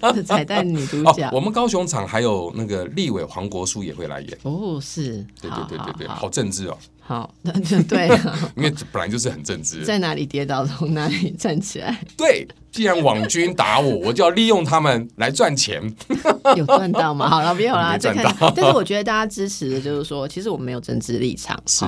[0.15, 4.39] 的彩蛋女主角哦，我们高雄场还有那个立委黄国书也会来演。
[4.45, 9.85] 哦，是，对对对对对好政治哦，好，那就对啊， 因为本来就是很正直。
[9.85, 15.81] 在哪里跌倒从哪里站起来，对，既然网军打我，我就要利用他们来赚钱。
[16.57, 17.29] 有赚到吗？
[17.31, 18.35] 好了，没有啦， 赚看。
[18.57, 21.85] 但是我觉得大家支持的就是说，其实我们没有政治立场，是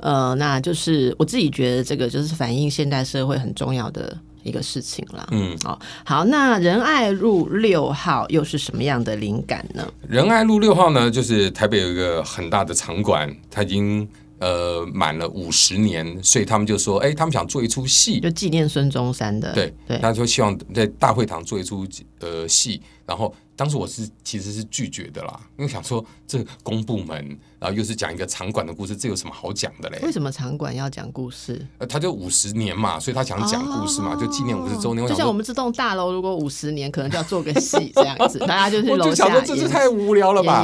[0.00, 5.24] 呃，那就是我自己觉得这个就是反映现代社会很重要的一个事情啦。
[5.30, 9.86] 嗯，哦，好，那仁爱路六号又是什么样的灵感呢？
[10.08, 14.06] 仁爱路六号呢，就是台北有一个很大的场馆，它已经
[14.38, 21.86] 呃满了五十年，所以他们就说，哎，他们想做一出戏，就纪念孙中山的，对对，他说希望在大会堂做一出
[22.20, 27.16] 呃戏，然后当时我是其实是拒绝的啦，因为想说这个公部门，
[27.58, 29.98] 然后又是讲一个场馆的故事，这有什么好讲的嘞？
[30.02, 31.66] 为什么场馆要讲故事？
[31.78, 35.02] 呃，他就五十年嘛，所以他想讲故事嘛，哦就纪念五十周年。
[35.02, 40.62] 我想说，就像我们这栋大楼，如果五十年，可能就要做个戏这样子，大家就是我楼下就想说这是太无聊了吧。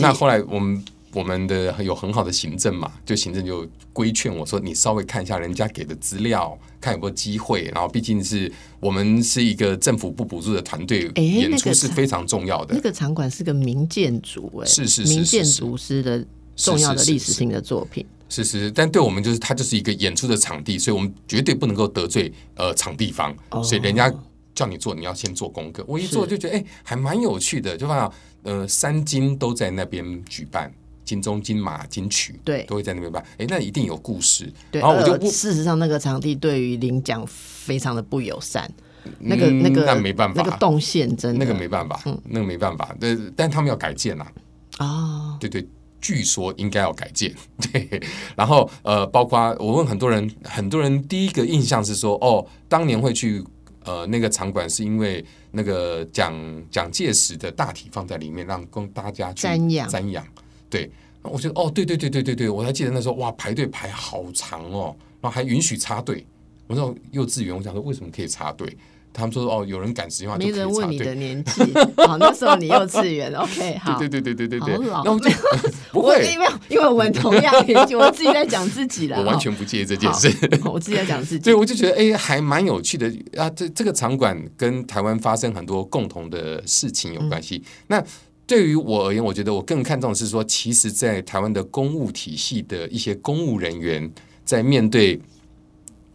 [0.00, 7.70] 那后来我们我们的有很好的行政嘛，就行政就规劝我说，你稍微看一下人家给的资料，看有没有机会。
[7.72, 8.50] 然后毕竟是
[8.80, 12.80] 我们是一个政府不补助的团队，哎演出是非常重要的那。
[12.80, 18.04] 个场馆是个民建筑、哎，是是是民建是是筑师的重要的是是历史性的作品。
[18.28, 24.12] 是是，但对我们就是它就是一个演出的场地，所以我们绝对不能够得罪呃场地方，哦所以人家
[24.54, 25.84] 叫你做，你要先做功课。
[25.86, 28.10] 我一做就觉得哎、还蛮有趣的，就发现
[28.42, 30.72] 呃三金都在那边举办。
[31.04, 33.22] 金钟、金马、金曲，对都会在那边办。
[33.38, 34.52] 哎，那一定有故事。
[34.70, 38.70] 对，然后我就事实上那个场地对于领奖非常的不友善，
[39.18, 42.94] 那个、嗯那个那没办法那个动线真的那个没办法，嗯那个没办法。
[42.98, 44.32] 但但他们要改建啊，
[44.78, 45.66] 哦，对对，
[46.00, 47.34] 据说应该要改建。
[47.60, 48.02] 对，
[48.34, 53.44] 然后呃，包括我问很多人，很多人第一个印象是说，哦，当年会去
[53.84, 56.34] 呃那个场馆是因为那个蒋
[56.70, 60.26] 蒋介石的大体放在里面，让供大家去瞻仰瞻仰。
[60.74, 60.90] 对，
[61.22, 66.26] 我觉得哦，对对对对对对，我还记得那时候哇，排队排好长哦，然后还允许插队。
[66.66, 68.76] 我那种幼稚园，我想说为什么可以插队？
[69.12, 71.62] 他们说哦，有人赶时间话，没人问你的年纪。
[71.98, 74.86] 好，那时候你幼稚园，OK， 好，对对对对对对对。
[75.04, 75.30] 那我就
[75.92, 79.16] 不会，因为因为我们同样年纪，我自己在讲自己了。
[79.18, 80.28] 我完全不介意这件事，
[80.66, 81.44] 我自己在讲自己。
[81.44, 83.06] 对，我就觉得哎，还蛮有趣的
[83.36, 83.48] 啊。
[83.50, 87.62] 这这个场馆跟台湾发生很多共同的事情有关系。
[87.86, 88.02] 那
[88.46, 94.10] 对于我而言，我觉得我更看重的是说，其实，在台湾的公务体系的一些公务人员
[94.44, 95.20] 在面对。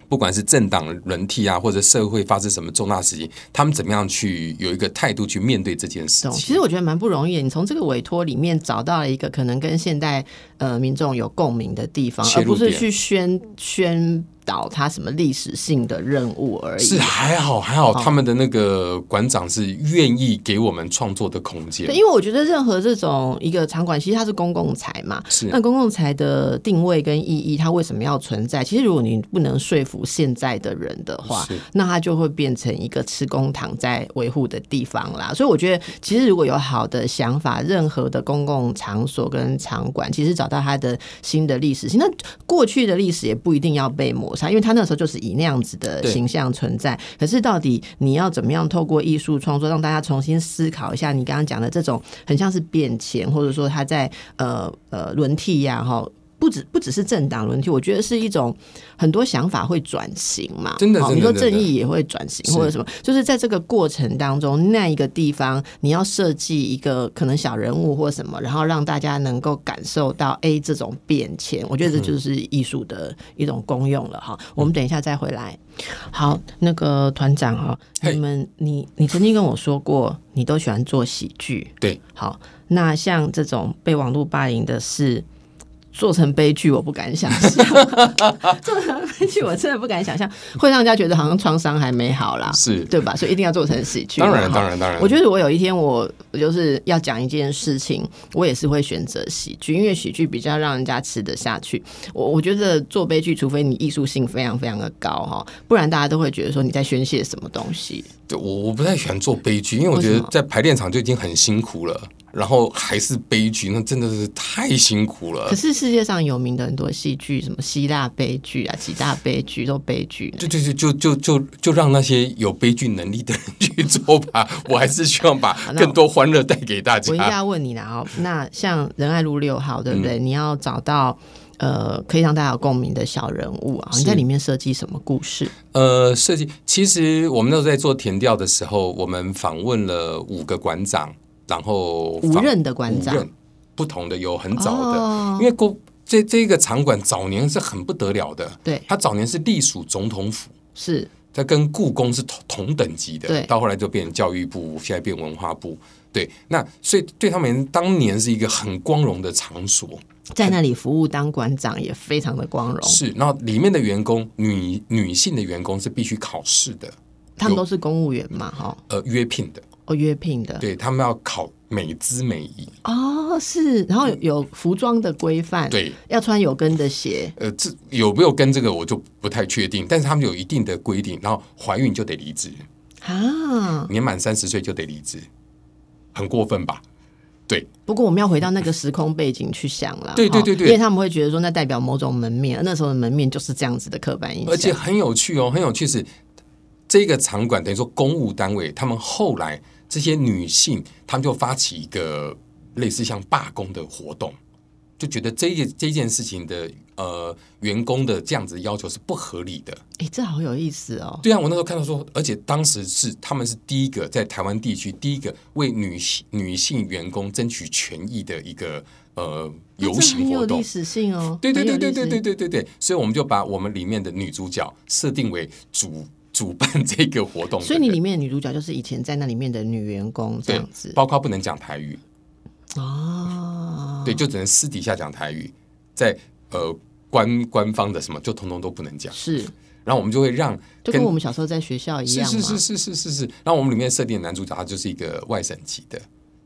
[0.08, 6.32] 不管是政党轮替啊，或者社会发生什么重大事情，他们怎么样去有一个态度去面对这件事情？
[6.32, 7.44] 其实我觉得蛮不容易。
[7.44, 10.26] 你从这个委托里面找到了一个可能跟现代
[10.58, 14.26] 呃民众有共鸣的地方，而不是去宣宣。
[14.46, 21.86] 导他什么历史性的任务而已，是还好还好，他们的那个馆长是愿意给我们创作的空间。
[21.86, 28.64] 对，因为我觉得任何这种一个场馆，其实它是公共财嘛，是那公共财的定位跟意义，它为什么要存在？
[28.64, 35.32] 其实如果你不能说服现在的人的话，那它就会变成一个吃公堂在维护的地方啦。
[35.34, 42.10] 所以我觉得，其实如果有好的想法，任何的公共场所跟场馆，其实找到它的新的历史性，那
[42.46, 44.29] 过去的历史也不一定要被抹。
[44.50, 51.12] 因为他那时候就是以那样子的形象存在，可是到底你要怎么样透过艺术创作让大家重新思考一下？
[51.12, 56.06] 你刚刚讲的这种很像是变迁，或者说他在呃呃轮替呀，哈。
[56.40, 58.56] 不只不只是政党轮替，我觉得是一种
[58.98, 60.76] 很多想法会转型嘛。
[60.80, 74.40] 真的，你说正义也会转型或者什么，就是在这个过程当中，那一个地方你要设计一个可能小人物或什么，然后让大家能够感受到 A 这种变迁，我觉得这就是艺术的一种功用了哈。
[74.56, 75.58] 我们等一下再回来。
[76.10, 81.72] 好，那个团长哈，你们你你曾经跟我说过，你都喜欢做喜剧。
[81.82, 85.22] 对，好，那像这种被网络霸凌的事。
[85.92, 87.66] 做成悲剧，我不敢想象。
[88.62, 93.16] 做成悲剧，我真的不敢想象，会让人家觉得好像创伤还没好啦，是对吧？
[93.16, 94.22] 所以一定要做成喜剧。
[94.22, 95.00] 当然，当然，当然。
[95.02, 101.82] 我觉得我有一天，我就是要讲一件事情，我也是会选择喜剧，因为喜剧比较让人家吃得下去。
[102.14, 108.04] 我我觉得做悲剧，除非你艺术性非常非常的高哈，不然大家都会觉得说你在宣泄什么东西。
[108.28, 112.00] 对，我我不太喜欢做悲剧，因为我觉得在排练场就已经很辛苦了。
[112.32, 115.48] 然后还是悲剧，那真的是太辛苦了。
[115.50, 120.30] 可是世界上有名的很多戏剧，什么希腊悲剧啊，几大悲剧都悲剧。
[120.40, 124.48] 对对对，就就就就让那些有悲剧能力的人去做吧。
[124.70, 127.12] 我还是希望把更多欢乐带给大家。
[127.12, 130.20] 我一定要问你了哦，那像仁爱路六号，对不对？
[130.20, 131.18] 你要找到
[131.58, 135.50] 呃可以让大家有共鸣的小人物啊，你在里面设计什么故事？
[135.72, 141.14] 呃，设计其实我们那时候在做填调的时候，我们访问了五个馆长。
[141.50, 143.28] 然后五任的馆长，
[143.76, 151.10] 不同的有很早的，因为过这这个场馆早年是很不得了的，对，它早年是隶属总统府，是。
[151.32, 155.78] 在跟故宫是同同等级的，对，到后来就变教育部，现在变文化部，
[156.12, 159.88] 对，那所以对他们当年是一个很光荣的场所，
[160.34, 166.92] 在那里服务当馆长也非常的光荣，是，然后里面的员工女女性的员工是必须考试的，
[167.38, 169.62] 他们都是公务员嘛，哈，呃，约聘的。
[169.96, 177.32] 约聘的，对他们要考美姿美仪哦，是，然后有服装的规范，对，要穿有跟的鞋。
[177.38, 182.52] 呃，这有没有跟这个我就不太确定，但是他们有一定的规定，然后怀孕就得离职
[183.02, 185.20] 啊，年满三十岁就得离职，
[186.14, 186.82] 很过分吧？
[187.48, 187.68] 对。
[187.86, 196.04] 不过我们要回到那个时空背景去想了，对对对对，因为他们会觉得说那代表某种门面，那时候的门面就是这样子的刻板印象，而且很有趣哦，很有趣是
[196.88, 199.62] 这个场馆等于说公务单位，他们后来。
[199.90, 202.38] 这些女性，她们就发起一个
[202.76, 204.32] 类似像罢工的活动，
[204.98, 209.76] 就觉得这件这件事情的呃员工的这样子要求是不合理的。
[209.98, 211.20] 哎，这好有意思哦！
[211.24, 218.84] 对啊，我那时候看到说，而且当时是他们是第一个在台湾地区第一个为女性女性员工争取权益的一个
[219.16, 221.38] 呃游行活动，历史性哦。
[221.42, 226.06] 对对对对对对对对对，所以我们就把我们里面的女主角设定为主。
[226.40, 232.00] 主办这个活动，所以你里面的女主角就是以前在那里面的女员工这样子，包括不能讲台语。
[232.78, 235.52] 哦，对，就只能私底下讲台语，
[235.94, 236.18] 在
[236.52, 236.74] 呃
[237.10, 239.40] 官官方的什么就通通都不能讲，是，
[239.84, 246.00] 然后我们就会让就跟我们小时候在学校一样，是是是是是是，然后我们里面设定的男主角他就是一个外省籍的，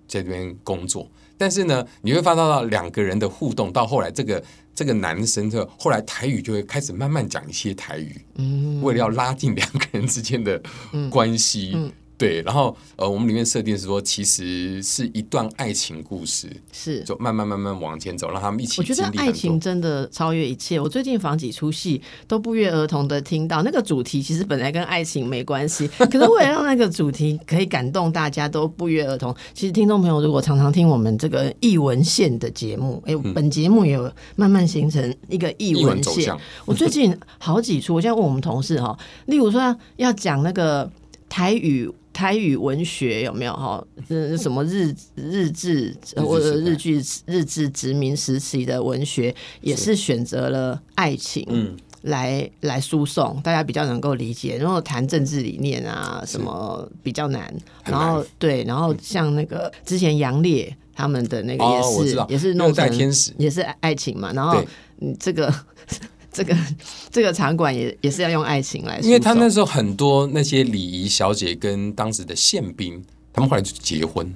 [0.07, 1.07] 在这边工作。
[1.43, 4.41] 但是呢，你会发到两个人的互动，到后来这个
[4.73, 10.61] 这个男生就后来台语就会开始慢慢讲一些台语，嗯，为了要拉近两个人之间的
[11.09, 18.79] 关系，对，然后呃，我们里面设定是说，其实是一段爱情故事，是就慢慢慢慢往前走，让他们一起。
[18.79, 20.79] 我觉得爱情真的超越一切。
[20.79, 29.35] 我最近访几出戏，都不约而同的听到那个主题，其实本来跟爱情没关系， 可是为了让那个主题可以感动大家，都不约而同。
[29.53, 36.33] 其实听众朋友如果常常听我们这个译文线的节目，哎，本节目也有慢慢形成一个译文线。
[36.65, 40.89] 我最近好几出，我现在问我们同事哈，例如说要讲那个
[41.33, 41.91] 台语。
[42.13, 43.83] 台语文学有没有哈？
[44.07, 54.57] 是什么日日治或者日剧日志殖民时期的文学，也是选择了爱情来来输送，大家比较能够理解。
[54.59, 57.51] 然后谈政治理念啊，什么比较难。
[57.83, 62.87] 然后对，然后像那个之前杨烈他们的那个也是也是弄成
[63.39, 64.31] 也是爱情嘛。
[64.33, 64.63] 然后
[64.99, 65.51] 嗯，这个。
[66.33, 66.57] 这个
[67.11, 74.33] 这个场馆也也是要用爱情来，因为他那时候很多那些礼仪小姐跟当时的宪兵，他们后来就结婚。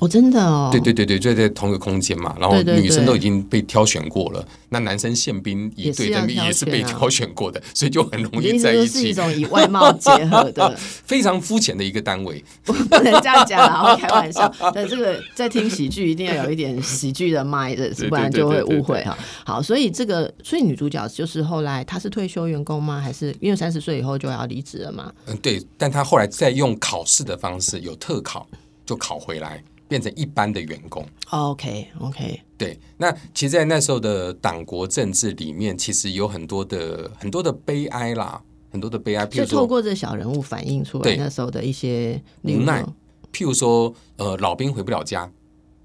[0.00, 9.00] 哦，真的哦，对对对对，就在同一个空间嘛，然后女生都已经被挑选过了，那男生宪兵也对对也是被挑选过的， 所以就很容易在一起。
[9.00, 10.74] 是一种以外貌结合的，
[11.04, 14.50] 非常肤浅的一个单位， 不能这样讲啊，开玩笑。
[14.74, 19.16] 但这个在听喜剧，一定要有一点喜剧的 mind，，不然就会误会哈。
[19.44, 22.98] 好，所以这个，所以女主角就是后来她是退休员工吗？
[22.98, 25.12] 还是因为三十岁以后就要离职了嘛？
[25.26, 28.46] 嗯，对，但她后来再用考试的方式，有特考
[28.86, 29.62] 就考回来。
[29.90, 31.04] 变成一般的员工。
[31.30, 32.40] OK，OK。
[32.56, 39.26] 对，那其实，在那时候的党国政治里面，其实有很多的很多的悲哀啦，很多的悲哀。
[39.26, 42.84] 就透过这小人物反映出来那时候的一些无奈。
[43.32, 45.28] 譬如说，呃，老兵回不了家。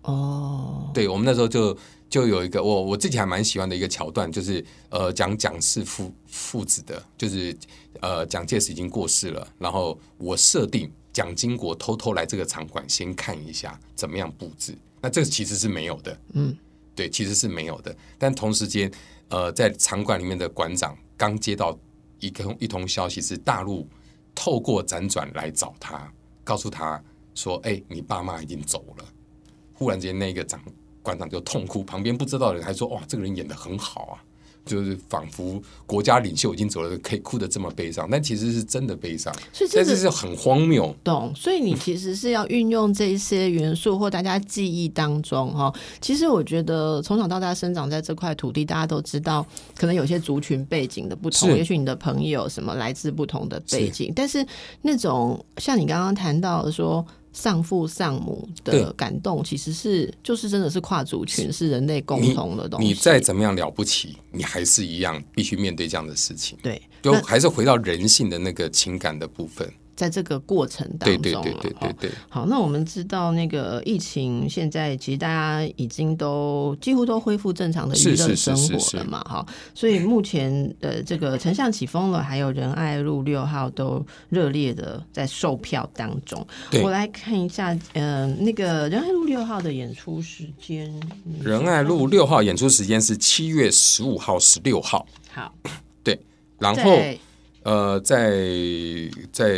[0.04, 0.92] 哦。
[0.94, 1.76] 对，我们那时候就
[2.08, 7.58] 就有一个我我自己还蛮喜欢的一个桥段，就是呃，讲蒋氏父父子的，就是
[8.02, 10.92] 呃，蒋介石已经过世了，然后我设定。
[11.16, 14.78] 蒋经国偷偷来这个场馆，先看一下怎么样布置。
[15.00, 16.54] 那这个其实是没有的，嗯，
[16.94, 17.96] 对，其实是没有的。
[18.18, 18.92] 但同时间，
[19.30, 21.80] 呃，在场馆里面的馆长刚接到
[22.20, 23.88] 一通一通消息，是大陆
[24.36, 26.12] 透过辗转来找他，
[26.44, 27.02] 告诉他
[27.34, 29.06] 说：“哎，你爸妈已经走了。”
[29.74, 30.62] 忽然间，那个长
[31.02, 34.24] 馆长就痛哭，旁边不知道的人还说：“哇，这个人演的很好啊。”
[34.66, 40.94] 就是仿佛国家领袖已经走了，可以哭得这么悲伤，但其实是真的悲伤，所以这是很荒谬。
[41.04, 45.72] 懂，所以你其实是要运用这一些元素或大家记忆当中哈。
[46.02, 49.46] 其实我觉得从小到大生长在这块土地，大家都知道，
[49.76, 54.46] 可能有些族群背景的不同，也许你的朋友什么来自不同的背景，但是
[54.82, 57.06] 那种像你刚刚谈到的说。
[57.36, 62.88] 丧父丧母的感动，其实是就是真的是跨族群，是人类共同的东西。
[62.88, 66.58] 你再怎么样了不起，你还是一样必须面对这样的事情。
[66.64, 69.70] 对，就还是回到人性的那个情感的部分。
[69.96, 72.12] 在这个过程当中，对对对对对对。
[72.28, 79.46] 好，那我们知道那个疫情现在其实大家已经都几乎都恢复正常的娱乐生活了嘛，哈。
[79.74, 86.46] 所以目前的这个丞相起风了，还有仁爱路六号都热烈的在售票当中。
[86.84, 90.94] 我来看一下，呃，那个仁爱路六号的演出时间。
[91.42, 95.08] 仁爱路六号演出时间是七月十五号、十六号。
[95.32, 95.54] 好，
[96.04, 96.20] 对，
[96.60, 97.00] 然后。
[97.66, 98.30] 呃，在
[99.32, 99.56] 在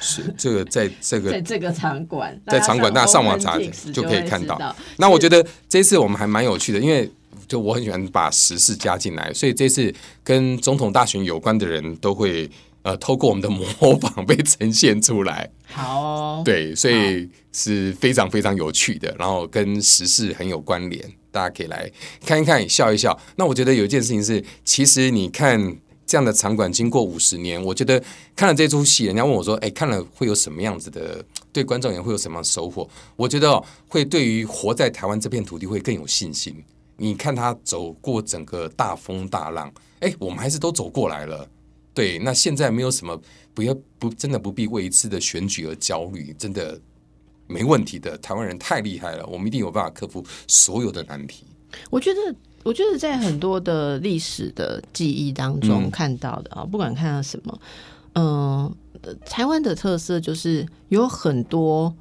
[0.00, 3.58] 是这个在这个在这个场馆， 在场馆，大家上网查
[3.92, 4.74] 就可以看到。
[4.96, 7.10] 那我觉得这次我们还蛮有趣的，因为
[7.46, 15.50] 就我很喜欢把时事加进来，所以这次跟总统大选有关的人都会呃透过我们的模仿被呈现出来。
[15.68, 21.92] 好，对，所以是非常非常有趣的，然后跟时事很有关联，大家可以来
[22.24, 23.20] 看一看，笑一笑。
[23.36, 25.76] 那我觉得有一件事情是，其实你看。
[26.06, 28.02] 这样的场馆经过五十年，我觉得
[28.36, 31.24] 看了这出戏，人家问我说：“哎，看了会有什么样子的？
[31.52, 36.54] 对观众也会有什么收获？”我觉得会对于活在台湾这片土地会更有信心。
[36.96, 41.48] 你看他走过整个大风大浪，哎，我们还是都走过来了。
[41.94, 43.20] 对，那现在没有什么，
[43.54, 46.78] 不要不真的不必为一次的选举而焦虑，真的
[47.46, 48.18] 没问题的。
[48.18, 51.46] 台湾人太厉害了，我们一定有办法克服所有的难题。
[51.88, 52.34] 我觉得。
[52.64, 57.60] 我觉得在很多的历史的记忆当中看到的啊，不管看到什么，
[58.14, 58.74] 嗯，
[59.26, 61.94] 台湾的特色就是有很多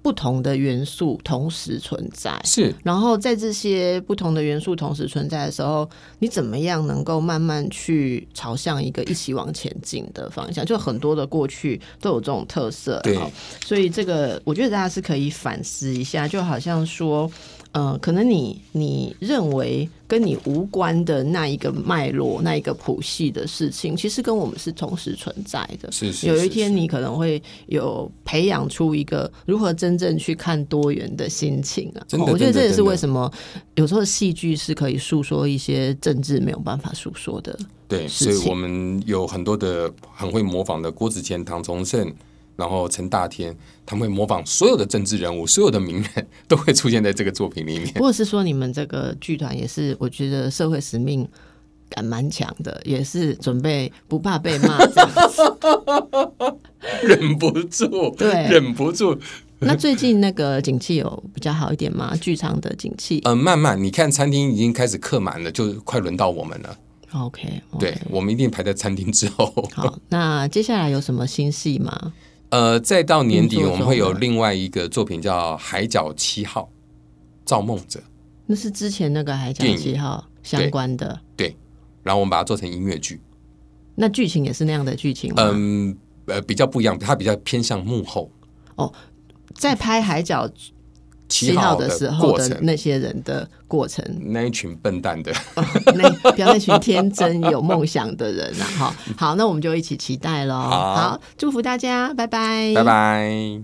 [0.00, 2.74] 不同的元素同时存在，是。
[2.82, 5.86] 然后在这些不同的元素同时存在的时候，
[6.18, 10.64] 你怎么样能够慢慢去朝向一个一起往前进的方向？
[10.64, 13.18] 就很多的过去都有这种特色，对。
[13.66, 17.30] 所以这个我觉得大家是可以反思一下，就好像说。
[17.72, 25.92] 呃，可能你你认为跟你无关的那一个脉络、那一个谱系的事情，其实跟我们是同时存在的。
[25.92, 32.00] 是是，有一天你可能会有培养出一个如何真正去看多元的心情啊。
[32.26, 33.30] 我觉得这也是为什么
[33.76, 37.56] 有时候戏剧是可以诉说一些政治没有办法诉说的。
[37.86, 42.12] 对，所以我们有很多的很会模仿的郭子乾、唐崇盛。
[42.58, 43.56] 然后陈大天，
[43.86, 47.94] 他们会模仿所有的政治人物，所有的名人都会出现在这个作品里面。
[47.94, 51.24] 或者是说，你们这个剧团也是，我觉得社会使命
[51.88, 55.40] 感蛮强的，也是准备不怕被骂这样子，
[57.06, 59.16] 忍不住，对，忍不住。
[59.60, 62.16] 那最近那个景气有比较好一点吗？
[62.20, 63.20] 剧场的景气？
[63.24, 66.76] 嗯，慢慢，你看餐厅已经开始客满了，就快轮到我们了。
[67.14, 69.46] OK，对我们一定排在餐厅之后。
[69.72, 72.12] 好，那接下来有什么新戏吗？
[72.50, 76.62] 呃，再到年底，我们会有另外一个作品叫《海角七号》，
[77.44, 78.00] 造梦者。
[78.46, 81.20] 那是之前那个《海角七号》相关的。
[81.36, 81.54] 对，
[82.02, 83.20] 然后我们把它做成音乐剧。
[83.94, 85.42] 那剧情也是那样的剧情吗？
[85.52, 85.96] 嗯，
[86.26, 88.30] 呃，比较不一样，它比较偏向幕后。
[88.76, 88.92] 哦，
[89.54, 90.48] 在拍《海角》。
[91.28, 95.32] 七号的时候的那些人的过程，那一群笨蛋的，
[95.94, 98.64] 那不要那群天真有梦想的人啊！
[98.78, 100.54] 哈，好，那我们就一起期待喽。
[100.54, 103.60] 好，祝福大家，拜拜，拜拜。